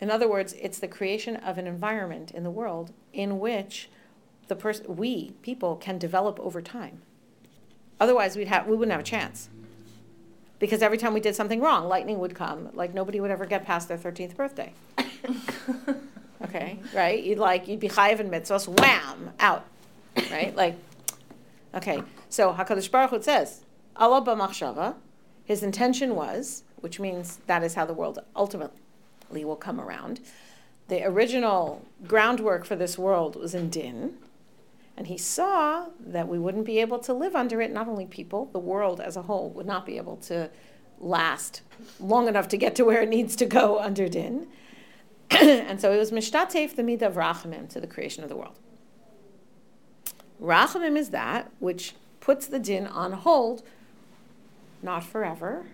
in 0.00 0.10
other 0.10 0.28
words, 0.28 0.54
it's 0.54 0.78
the 0.78 0.88
creation 0.88 1.36
of 1.36 1.58
an 1.58 1.66
environment 1.66 2.30
in 2.30 2.42
the 2.42 2.50
world 2.50 2.92
in 3.12 3.38
which 3.38 3.90
the 4.48 4.56
person, 4.56 4.96
we 4.96 5.32
people, 5.42 5.76
can 5.76 5.98
develop 5.98 6.40
over 6.40 6.62
time. 6.62 7.02
Otherwise, 8.00 8.36
we'd 8.36 8.48
have 8.48 8.66
we 8.66 8.76
wouldn't 8.76 8.92
have 8.92 9.02
a 9.02 9.04
chance. 9.04 9.50
Because 10.58 10.82
every 10.82 10.98
time 10.98 11.12
we 11.14 11.20
did 11.20 11.36
something 11.36 11.60
wrong, 11.60 11.86
lightning 11.86 12.18
would 12.18 12.34
come. 12.34 12.70
Like 12.72 12.94
nobody 12.94 13.20
would 13.20 13.30
ever 13.30 13.44
get 13.44 13.66
past 13.66 13.88
their 13.88 13.98
thirteenth 13.98 14.36
birthday. 14.36 14.72
okay, 16.44 16.78
right? 16.94 17.22
You'd 17.22 17.38
like 17.38 17.68
you'd 17.68 17.80
be 17.80 17.88
chayiv 17.88 18.20
in 18.20 18.30
mitzvahs, 18.30 18.68
wham, 18.68 19.30
out, 19.40 19.66
right? 20.30 20.54
Like, 20.54 20.76
okay. 21.74 22.02
So 22.28 22.52
Hakadosh 22.52 22.90
Baruch 22.90 23.10
Hu 23.10 23.22
says, 23.22 23.64
Alah 23.96 24.24
b'machshava, 24.24 24.94
his 25.44 25.62
intention 25.62 26.14
was, 26.14 26.62
which 26.76 27.00
means 27.00 27.40
that 27.46 27.62
is 27.62 27.74
how 27.74 27.84
the 27.84 27.94
world 27.94 28.18
ultimately 28.36 29.44
will 29.44 29.56
come 29.56 29.80
around. 29.80 30.20
The 30.88 31.04
original 31.04 31.84
groundwork 32.06 32.64
for 32.64 32.76
this 32.76 32.98
world 32.98 33.36
was 33.36 33.54
in 33.54 33.70
Din, 33.70 34.14
and 34.96 35.06
he 35.06 35.16
saw 35.16 35.86
that 35.98 36.28
we 36.28 36.38
wouldn't 36.38 36.66
be 36.66 36.78
able 36.80 36.98
to 37.00 37.12
live 37.12 37.34
under 37.34 37.60
it, 37.60 37.72
not 37.72 37.88
only 37.88 38.06
people, 38.06 38.46
the 38.52 38.58
world 38.58 39.00
as 39.00 39.16
a 39.16 39.22
whole 39.22 39.50
would 39.50 39.66
not 39.66 39.86
be 39.86 39.96
able 39.96 40.16
to 40.16 40.50
last 40.98 41.62
long 41.98 42.28
enough 42.28 42.48
to 42.48 42.56
get 42.56 42.74
to 42.74 42.84
where 42.84 43.02
it 43.02 43.08
needs 43.08 43.34
to 43.36 43.46
go 43.46 43.78
under 43.78 44.08
Din. 44.08 44.46
and 45.40 45.80
so 45.80 45.92
it 45.92 45.98
was 45.98 46.10
Mishtatef, 46.10 46.74
the 46.74 46.82
Midah 46.82 47.02
of 47.02 47.14
Rachamim, 47.14 47.68
to 47.70 47.80
the 47.80 47.86
creation 47.86 48.22
of 48.22 48.28
the 48.28 48.36
world. 48.36 48.58
Rachamim 50.40 50.96
is 50.96 51.10
that 51.10 51.52
which 51.58 51.94
puts 52.20 52.46
the 52.46 52.58
Din 52.58 52.86
on 52.86 53.12
hold, 53.12 53.62
not 54.82 55.04
forever, 55.04 55.66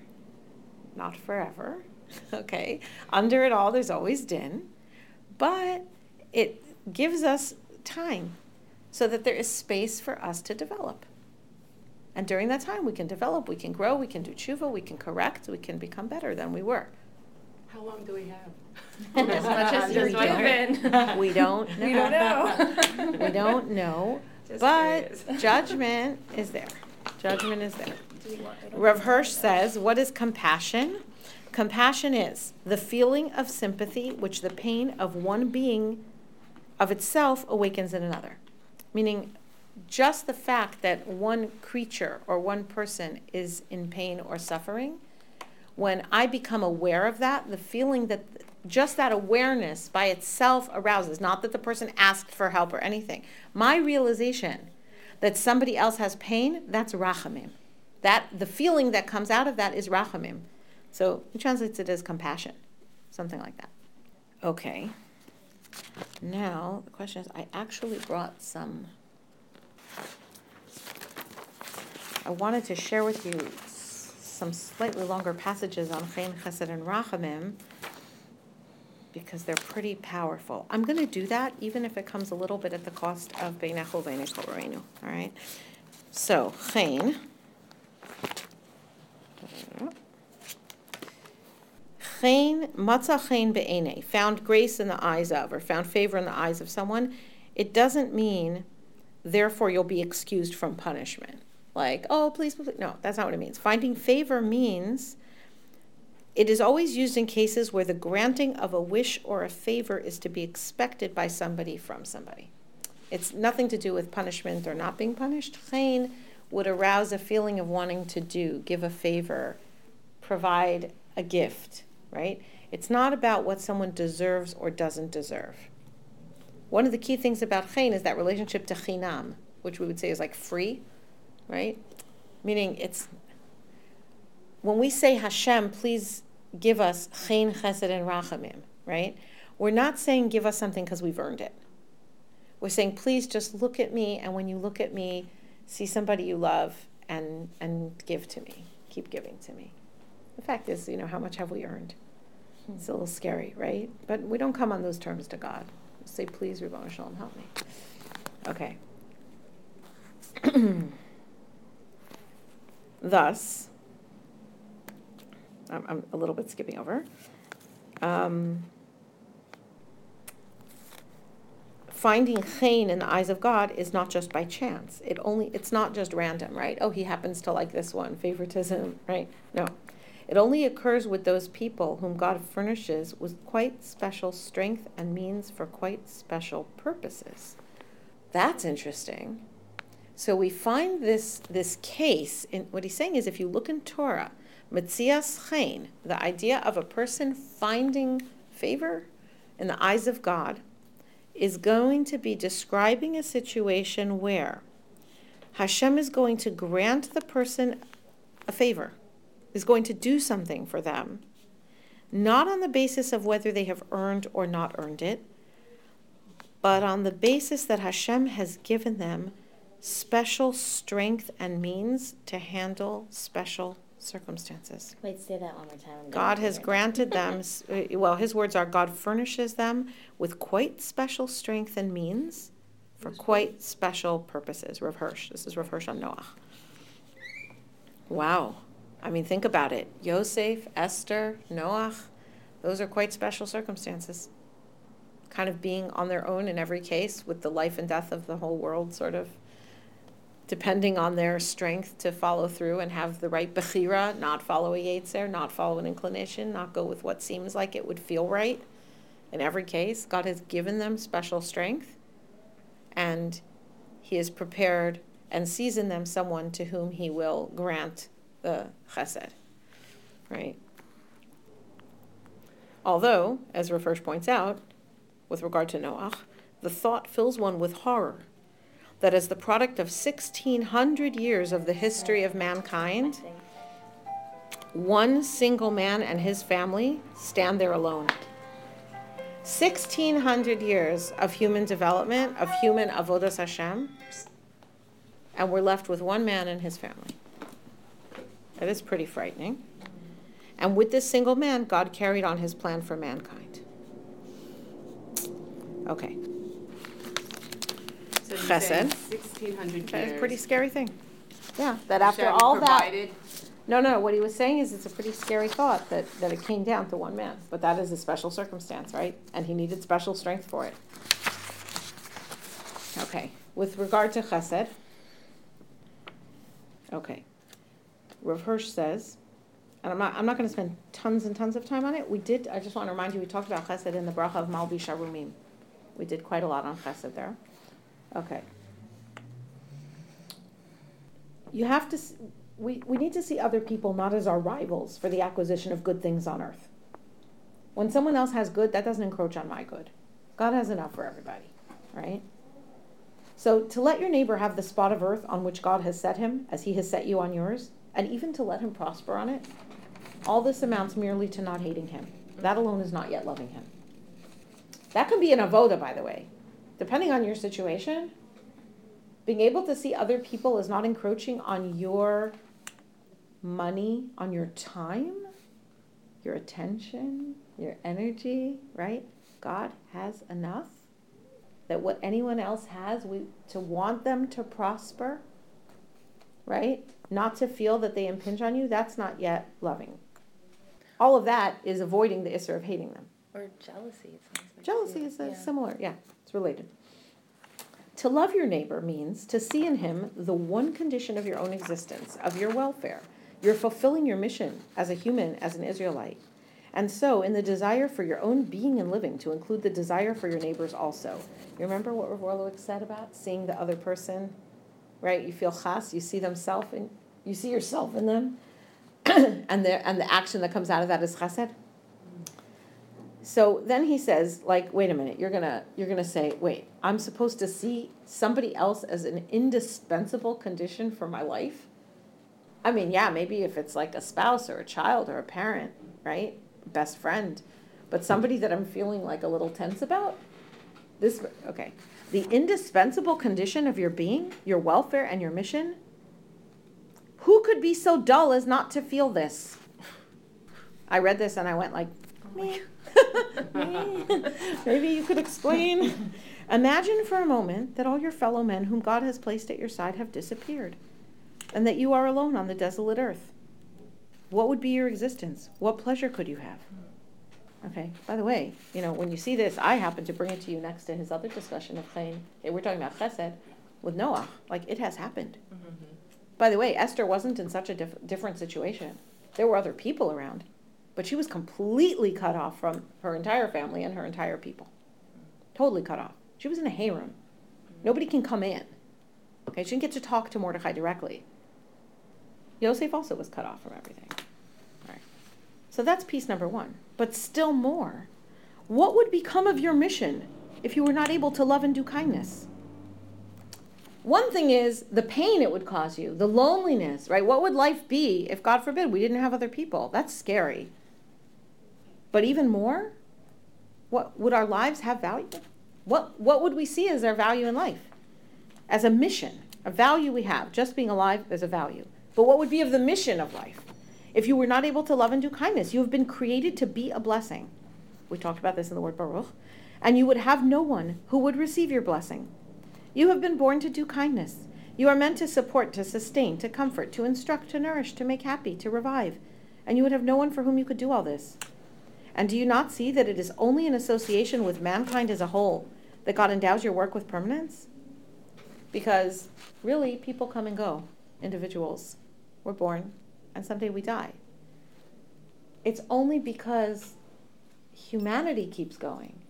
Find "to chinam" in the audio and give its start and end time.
128.66-129.34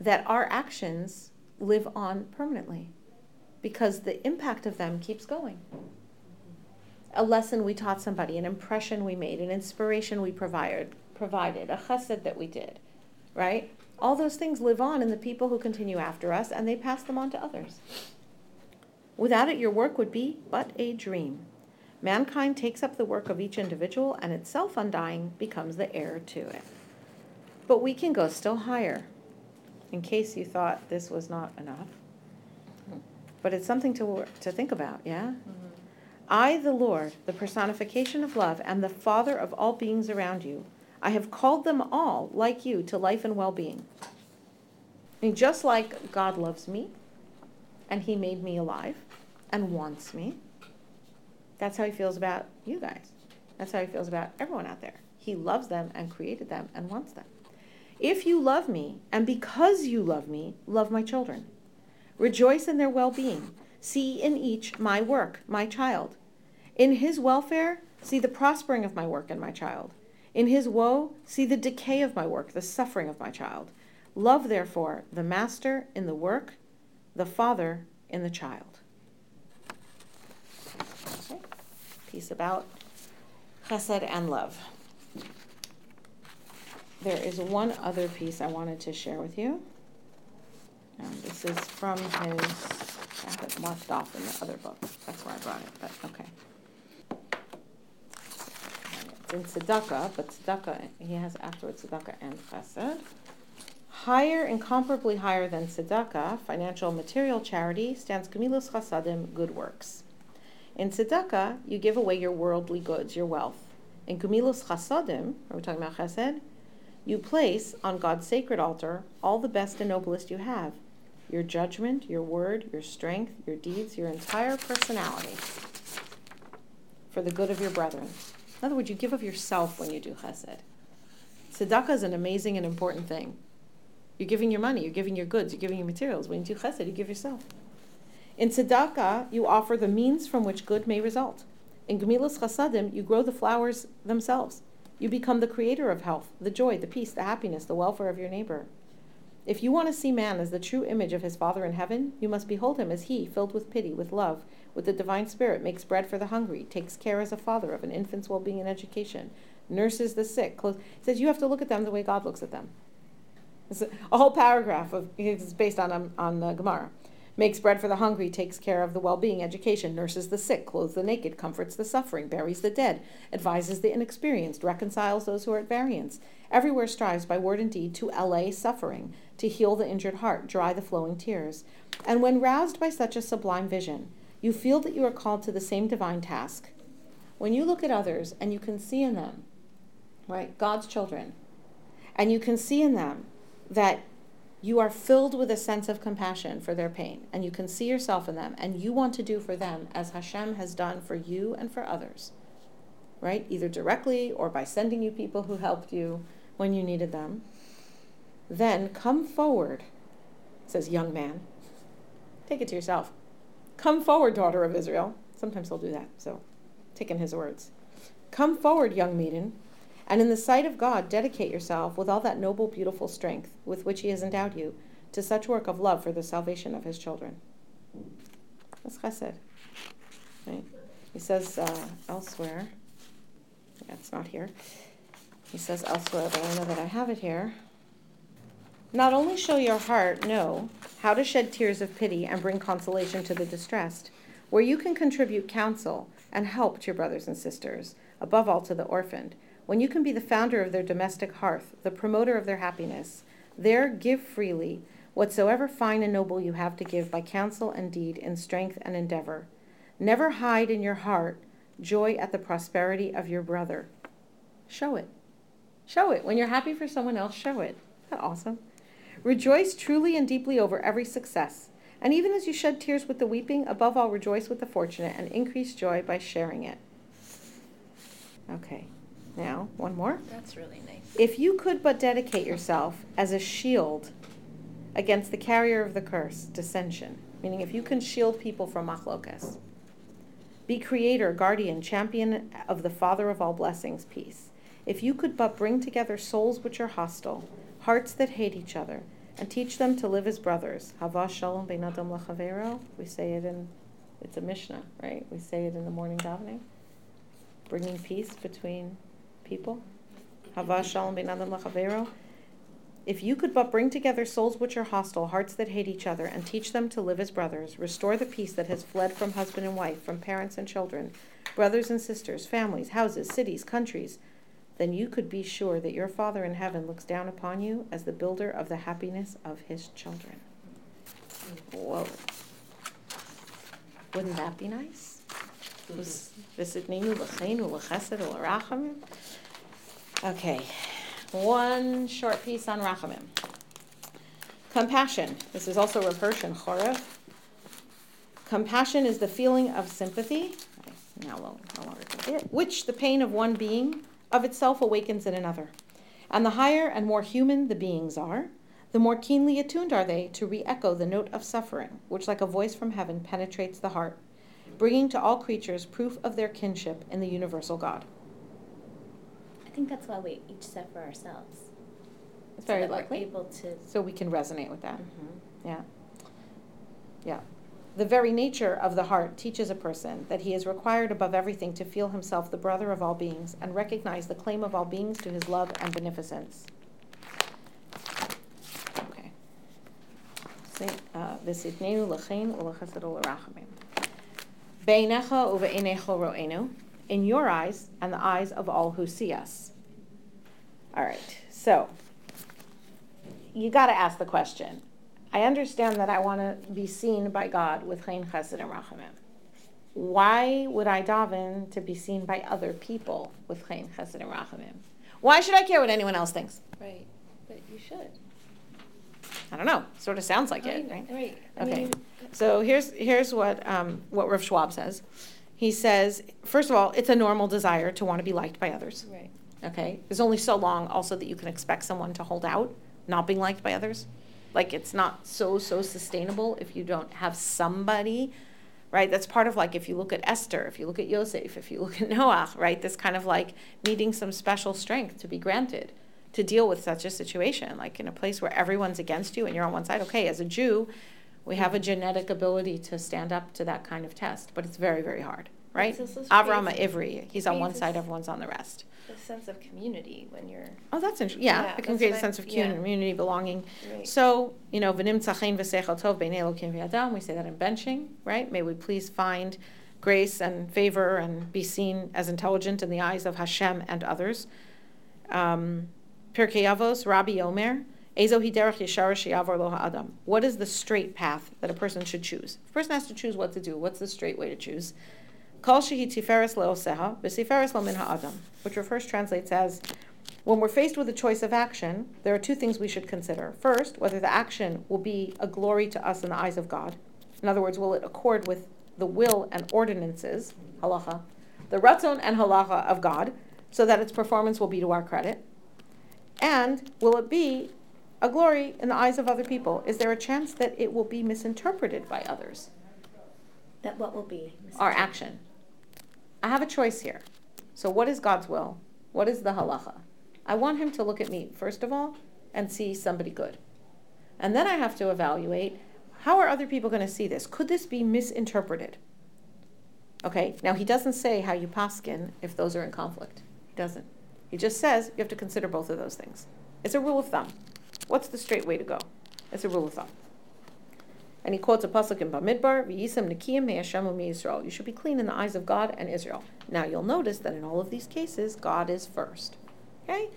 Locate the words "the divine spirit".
154.84-155.62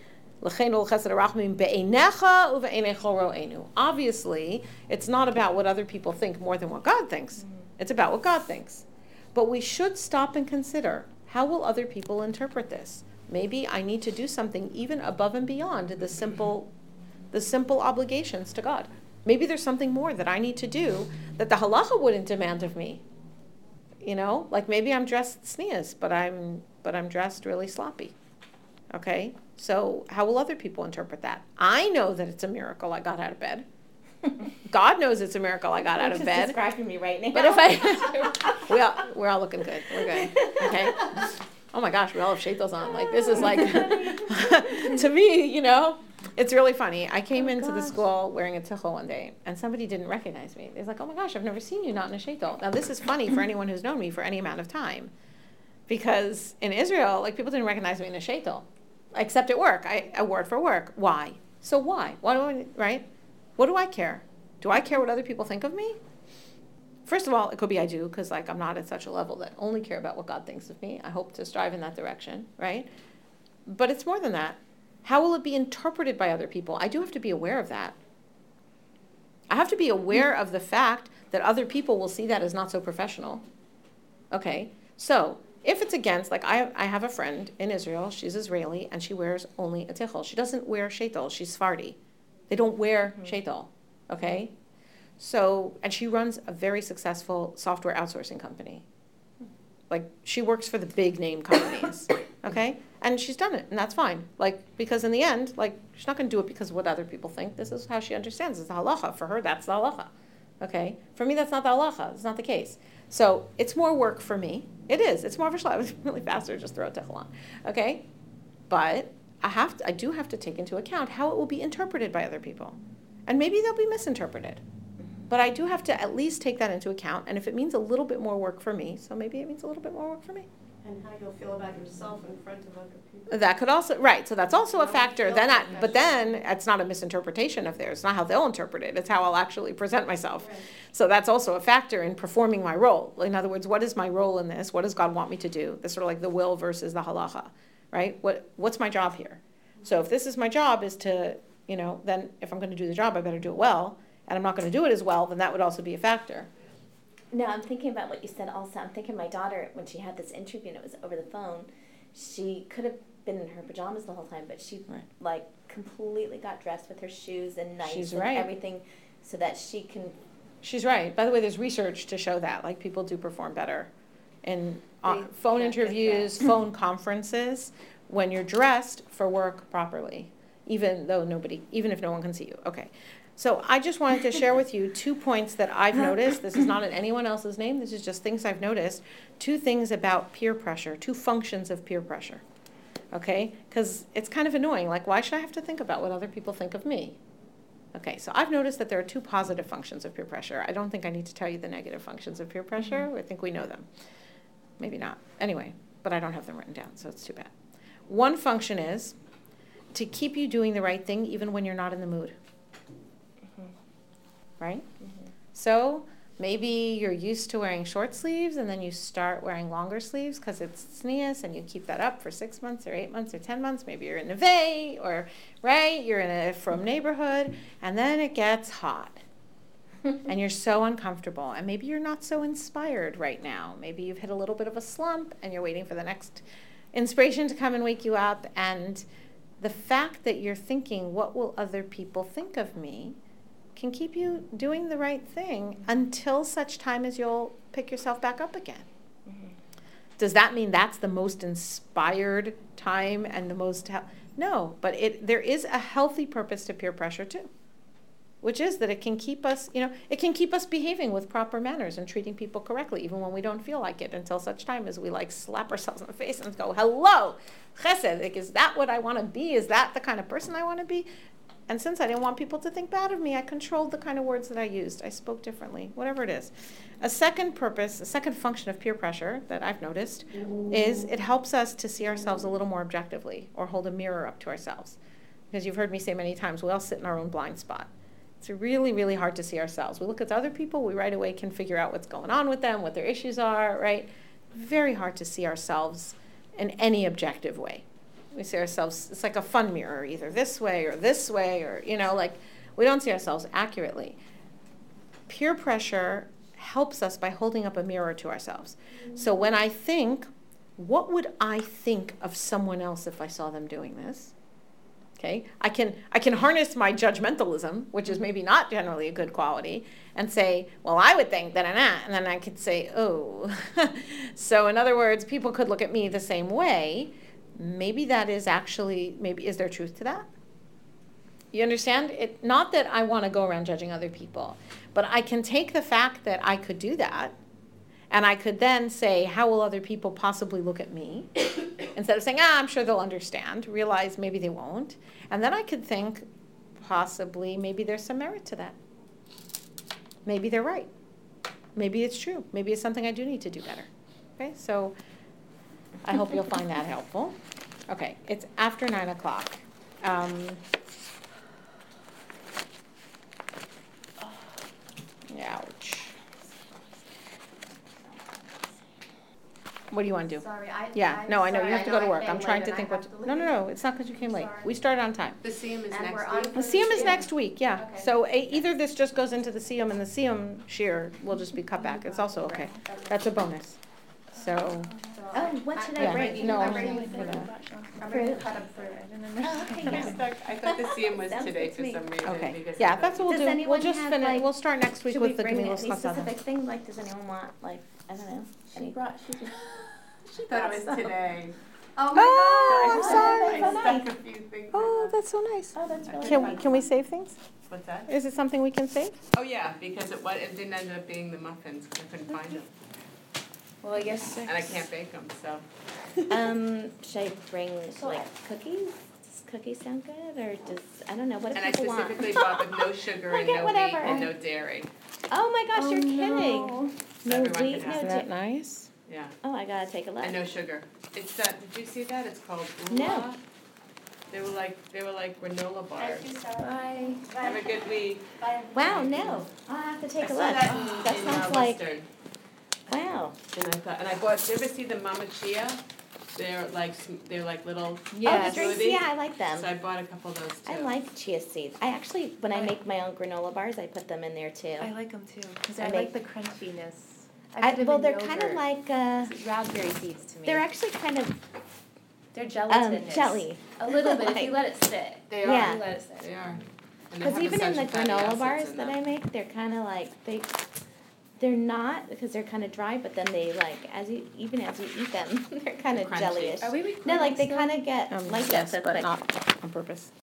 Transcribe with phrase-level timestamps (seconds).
[0.42, 3.66] L'chein chesed harachmim be'einecha uve'einei chol ro'enu.
[3.76, 7.40] Obviously, it's not about what other people think more than what God thinks.
[7.40, 7.56] Mm-hmm.
[7.80, 8.86] It's about what God thinks.
[9.34, 13.04] But we should stop and consider how will other people interpret this?
[13.30, 16.72] Maybe I need to do something even above and beyond the simple
[17.32, 18.88] the simple obligations to God.
[19.26, 22.76] Maybe there's something more that I need to do that the halacha wouldn't demand of
[22.76, 23.02] me.
[24.00, 28.14] You know, like maybe I'm dressed tznius, but I'm but I'm dressed really sloppy.
[28.94, 29.34] Okay?
[29.56, 31.42] So how will other people interpret that?
[31.58, 33.66] I know that it's a miracle I got out of bed.
[34.72, 36.46] God knows it's a miracle I got out of Just bed.
[36.48, 37.32] describing me right now.
[37.32, 39.82] But if I, we all, we're all looking good.
[39.94, 40.38] We're good.
[40.64, 40.92] Okay.
[41.76, 42.94] Oh my gosh, we all have shaitos on.
[42.94, 43.58] Like this is like,
[45.00, 45.98] to me, you know,
[46.38, 47.10] it's really funny.
[47.12, 50.56] I came Oh, into the school wearing a tichel one day, and somebody didn't recognize
[50.56, 50.72] me.
[50.74, 52.90] They're like, "Oh my gosh, I've never seen you not in a shaitel." Now this
[52.90, 55.12] is funny for anyone who's known me for any amount of time,
[55.88, 58.64] because in Israel, like people didn't recognize me in a shaitel,
[59.16, 59.86] except at work.
[59.86, 60.94] I, I wore it for work.
[60.96, 61.34] Why?
[61.60, 62.16] So why?
[62.22, 62.66] Why do I?
[62.76, 63.08] Right?
[63.56, 64.24] What do I care?
[64.62, 65.96] Do I care what other people think of me?
[67.06, 69.12] First of all, it could be I do, because like I'm not at such a
[69.12, 71.02] level that only care about what God thinks of me.
[71.04, 72.88] I hope to strive in that direction, right?
[73.68, 74.56] But it's more than that.
[75.04, 76.78] How will it be interpreted by other people?
[76.80, 77.94] I do have to be aware of that.
[79.50, 82.54] I have to be aware of the fact that other people will see that as
[82.54, 83.42] not so professional.
[84.32, 88.88] Okay, so if it's against, like I, I have a friend in Israel, she's Israeli,
[88.92, 90.26] and she wears only a tichel.
[90.26, 91.98] She doesn't wear shaitel, she's Sephardi.
[92.50, 93.24] They don't wear mm-hmm.
[93.24, 93.68] shaitel,
[94.10, 94.52] okay?
[95.18, 98.84] So, and she runs a very successful software outsourcing company.
[99.90, 102.08] Like, she works for the big name companies,
[102.44, 102.78] okay?
[103.02, 104.28] And she's done it, and that's fine.
[104.38, 107.04] Like, because in the end, like, she's not gonna do it because of what other
[107.04, 107.56] people think.
[107.56, 109.16] This is how she understands it's the halacha.
[109.16, 110.08] For her, that's the halacha,
[110.62, 110.98] okay?
[111.16, 112.14] For me, that's not the halacha.
[112.14, 112.78] It's not the case.
[113.10, 114.68] So, it's more work for me.
[114.90, 115.24] It is.
[115.24, 115.80] It's more of a schlep.
[115.82, 117.28] It's really faster to just throw a tichel on,
[117.66, 118.06] okay?
[118.70, 119.12] But
[119.44, 122.12] I have to, I do have to take into account how it will be interpreted
[122.12, 122.76] by other people.
[123.28, 124.62] And maybe they'll be misinterpreted.
[125.30, 127.26] But I do have to at least take that into account.
[127.28, 129.64] And if it means a little bit more work for me, so maybe it means
[129.64, 130.46] a little bit more work for me.
[130.86, 133.38] And how you'll feel about yourself in front of other people.
[133.40, 135.26] That could also, right, so that's also a How we factor.
[135.28, 138.00] feel Then I, but then it's not a misinterpretation of theirs.
[138.00, 138.98] It's not how they'll interpret it.
[138.98, 140.46] It's how I'll actually present myself.
[140.48, 140.58] Right.
[140.92, 143.14] So that's also a factor in performing my role.
[143.22, 144.74] In other words, what is my role in this?
[144.74, 145.80] What does God want me to do?
[145.82, 147.50] This sort of like the will versus the halacha,
[147.92, 148.18] right?
[148.22, 149.40] What, what's my job here?
[149.84, 152.88] So if this is my job is to, you know, then if I'm gonna do
[152.88, 153.98] the job, I better do it well.
[154.28, 156.48] And I'm not gonna do it as well, then that would also be a factor.
[157.34, 158.80] No, I'm thinking about what you said also.
[158.80, 161.66] I'm thinking my daughter, when she had this interview and it was over the phone,
[162.14, 165.02] she could have been in her pajamas the whole time, but she Right.
[165.20, 168.38] like completely got dressed with her shoes and nice She's and right.
[168.38, 168.82] everything
[169.24, 170.12] so that she can
[170.62, 171.14] She's right.
[171.14, 173.88] By the way, there's research to show that, like, people do perform better
[174.44, 177.74] in uh, phone interviews, phone conferences,
[178.08, 180.32] when you're dressed for work properly,
[180.66, 182.58] even though nobody, even if no one can see you.
[182.66, 182.90] Okay.
[183.36, 186.42] So I just wanted to share with you two points that I've noticed.
[186.42, 187.80] This is not in anyone else's name.
[187.80, 189.02] This is just things I've noticed.
[189.40, 192.42] Two things about peer pressure, two functions of peer pressure.
[193.12, 193.54] Okay?
[193.70, 194.88] Because it's kind of annoying.
[194.88, 197.18] Like, why should I have to think about what other people think of me?
[197.96, 200.66] Okay, so I've noticed that there are two positive functions of peer pressure.
[200.68, 203.08] I don't think I need to tell you the negative functions of peer pressure.
[203.08, 203.18] Mm-hmm.
[203.18, 203.86] I think we know them.
[204.80, 205.20] maybe not.
[205.40, 207.50] Anyway, but I don't have them written down, so it's too bad.
[208.08, 209.14] One function is
[209.94, 212.34] to keep you doing the right thing even when you're not in the mood.
[214.60, 214.84] Right?
[215.04, 215.30] Mm-hmm.
[215.54, 216.06] So
[216.40, 220.62] maybe you're used to wearing short sleeves and then you start wearing longer sleeves because
[220.62, 223.62] it's tznius and you keep that up for six months or eight months or 10
[223.62, 223.86] months.
[223.86, 225.28] Maybe you're in Neve or,
[225.62, 229.20] right, you're in a frum neighborhood and then it gets hot
[230.04, 233.76] and you're so uncomfortable and maybe you're not so inspired right now.
[233.80, 236.42] Maybe you've hit a little bit of a slump and you're waiting for the next
[236.94, 239.04] inspiration to come and wake you up and
[239.62, 243.16] the fact that you're thinking, what will other people think of me?
[243.84, 248.40] Can keep you doing the right thing until such time as you'll pick yourself back
[248.40, 248.86] up again.
[249.30, 249.48] Mm-hmm.
[250.18, 255.28] Does that mean that's the most inspired time and the most hel- no, but it
[255.28, 257.50] there is a healthy purpose to peer pressure too.
[258.40, 261.28] Which is that it can keep us, you know, it can keep us behaving with
[261.30, 264.66] proper manners and treating people correctly even when we don't feel like it until such
[264.66, 267.36] time as we like slap ourselves in the face and go, "Hello,
[267.82, 269.54] chesed, like, is that what I want to be?
[269.54, 271.06] Is that the kind of person I want to be?"
[271.70, 274.20] And since I didn't want people to think bad of me, I controlled the kind
[274.20, 275.02] of words that I used.
[275.04, 276.52] I spoke differently, whatever it is.
[277.02, 280.26] A second purpose, a second function of peer pressure that I've noticed
[280.72, 284.28] is it helps us to see ourselves a little more objectively or hold a mirror
[284.28, 284.98] up to ourselves.
[285.50, 287.88] Because you've heard me say many times, we all sit in our own blind spot.
[288.40, 290.02] It's really, really hard to see ourselves.
[290.02, 292.62] We look at other people, we right away can figure out what's going on with
[292.62, 294.10] them, what their issues are, right?
[294.54, 296.16] Very hard to see ourselves
[296.58, 297.86] in any objective way
[298.36, 301.84] we see ourselves it's like a fun mirror either this way or this way or
[301.86, 302.34] you know like
[302.76, 304.18] we don't see ourselves accurately.
[305.28, 308.78] Peer pressure helps us by holding up a mirror to ourselves.
[309.16, 310.28] So when i think
[310.76, 314.34] what would i think of someone else if i saw them doing this?
[315.20, 319.32] Okay i can i can harness my judgmentalism which is maybe not generally a good
[319.32, 322.92] quality and say well i would think that and that and then i could say
[322.96, 323.50] oh.
[324.36, 327.14] So in other words people could look at me the same way
[327.60, 330.26] maybe that is actually maybe is there truth to that?
[331.52, 332.10] You understand?
[332.12, 334.58] It not that i want to go around judging other people
[334.94, 337.32] but i can take the fact that i could do that
[338.10, 341.28] and i could then say how will other people possibly look at me?
[341.96, 344.96] Instead of saying ah i'm sure they'll understand realize maybe they won't
[345.30, 346.24] and then i could think
[346.88, 348.74] possibly maybe there's some merit to that.
[350.26, 350.88] Maybe they're right.
[351.76, 352.44] Maybe it's true.
[352.52, 353.86] Maybe it's something i do need to do better.
[354.36, 354.96] Okay so
[356.06, 357.34] I hope you'll find that helpful.
[357.90, 359.52] Okay, it's after nine o'clock.
[360.04, 360.48] Um,
[365.42, 366.00] ouch.
[369.92, 370.42] What do you want to do?
[370.42, 370.90] Sorry, I.
[370.96, 372.22] Yeah, I'm no, I know, you sorry, have to go to I work.
[372.22, 373.54] came I'm trying late to and I think have what, to no, no, leave.
[373.66, 374.46] no, it's not because you came late.
[374.46, 374.62] Sorry.
[374.66, 375.36] We started on time.
[375.44, 376.54] The siyum is And next we're on week.
[376.56, 377.04] The siyum is Yeah.
[377.06, 377.88] next week, yeah.
[377.92, 378.02] Okay.
[378.02, 381.54] So e- either this just goes into the siyum and the siyum shiur will just
[381.54, 382.06] be cut back.
[382.06, 382.70] It's also okay.
[383.08, 383.78] That's a bonus.
[384.44, 384.82] So,
[385.36, 386.46] Oh, what should Yeah, I bring?
[386.46, 387.26] no, I'm no, ready no, for no.
[387.26, 387.62] that.
[388.04, 388.88] I'm ready to cut up fruit.
[389.40, 390.14] Oh, okay, I yeah.
[390.14, 391.94] stuck- I thought the siyum was Sounds today good to for me.
[391.94, 392.28] some reason.
[392.30, 393.46] okay, because yeah, I that's what we'll Does do.
[393.46, 395.58] We'll anyone just have, finish, like- we'll start next week Should we with the bring
[395.58, 395.98] Gemilos any Chassadah.
[396.14, 396.66] specific thing?
[396.68, 398.46] Like, does anyone want, like, I don't know?
[398.74, 398.90] She Any?
[398.92, 399.34] brought, she,
[400.36, 401.50] She thought it was today.
[401.98, 403.12] oh ah, Oh, my I'm gosh.
[403.12, 403.60] sorry.
[403.60, 404.02] so I nice.
[404.04, 405.12] stuck a few things oh, in Oh, there.
[405.22, 405.74] that's so nice.
[405.76, 406.56] Oh, that's really Can, fun.
[406.56, 407.36] we- can we save things?
[407.70, 408.06] What's that?
[408.08, 409.10] Is it something we can save?
[409.36, 412.30] Oh, yeah, because it wa, it didn't end up being the muffins, 'cause I couldn't
[412.38, 412.64] find them.
[413.84, 414.38] Well, I guess.
[414.38, 415.60] And I can't bake them, so.
[416.32, 418.90] Um, should I bring like cookies?
[419.24, 420.80] Does cookies sound good, or does
[421.10, 422.06] I don't know what do And I people want?
[422.06, 423.98] specifically bought with no sugar I and get no whatever.
[424.04, 424.84] wheat and no dairy.
[425.32, 426.68] Oh my gosh, you're Oh, kidding!
[426.68, 426.92] no.
[427.26, 428.10] No Everyone can wheat, have no Isn't it.
[428.10, 428.54] that dairy.
[428.54, 428.90] nice?
[429.12, 430.24] Yeah, Oh, I gotta take a look.
[430.24, 430.82] and no sugar.
[431.16, 432.26] It's that, did you see that?
[432.26, 433.06] It's called No.
[433.06, 433.36] Ula.
[434.32, 436.20] They were like, they were like granola bars.
[436.22, 436.58] Thank you, Sarah.
[436.58, 437.16] Bye.
[437.40, 438.20] Have a good week.
[438.42, 438.64] Bye.
[438.76, 440.40] Wow, no, I'll have to take a look.
[440.54, 442.02] that in, That in sounds uh, like Western.
[442.94, 443.32] Wow.
[443.58, 445.68] And I thought, and I bought, did you ever see the Mama Chia?
[446.38, 448.00] They're like, sm- they're like little.
[448.06, 448.56] Oh, the Yes.
[448.56, 448.92] drinks, Smoothie?
[448.92, 449.60] yeah, I like them.
[449.60, 450.74] So I bought a couple of those too.
[450.74, 451.78] I like chia seeds.
[451.80, 454.78] I actually, when I make my own granola bars, I put them in there too.
[454.82, 456.94] I like them too because I I, make- like the crunchiness.
[457.56, 460.48] I, I, put 'em well, they're kind of like uh, raspberry seeds to me.
[460.48, 461.32] they're actually kind of
[462.34, 463.14] they're um, gelatinous.
[463.14, 463.56] jelly.
[463.80, 465.18] A little bit if you let it sit.
[465.30, 465.70] They Yeah.
[465.70, 465.74] are.
[465.76, 466.20] You let it sit.
[466.22, 466.58] They are.
[467.14, 468.98] Because even in the granola bars in that them.
[468.98, 470.42] I make, they're kind of like they,
[471.44, 474.80] they're not because they're kind of dry, but then they like as you even as
[474.80, 476.20] you eat them, they're kind of Crunchy.
[476.20, 476.64] jellyish.
[476.64, 477.58] Are we recording No, like they still?
[477.58, 479.20] kind of get Um, like yes, that, but like not
[479.62, 480.12] on purpose.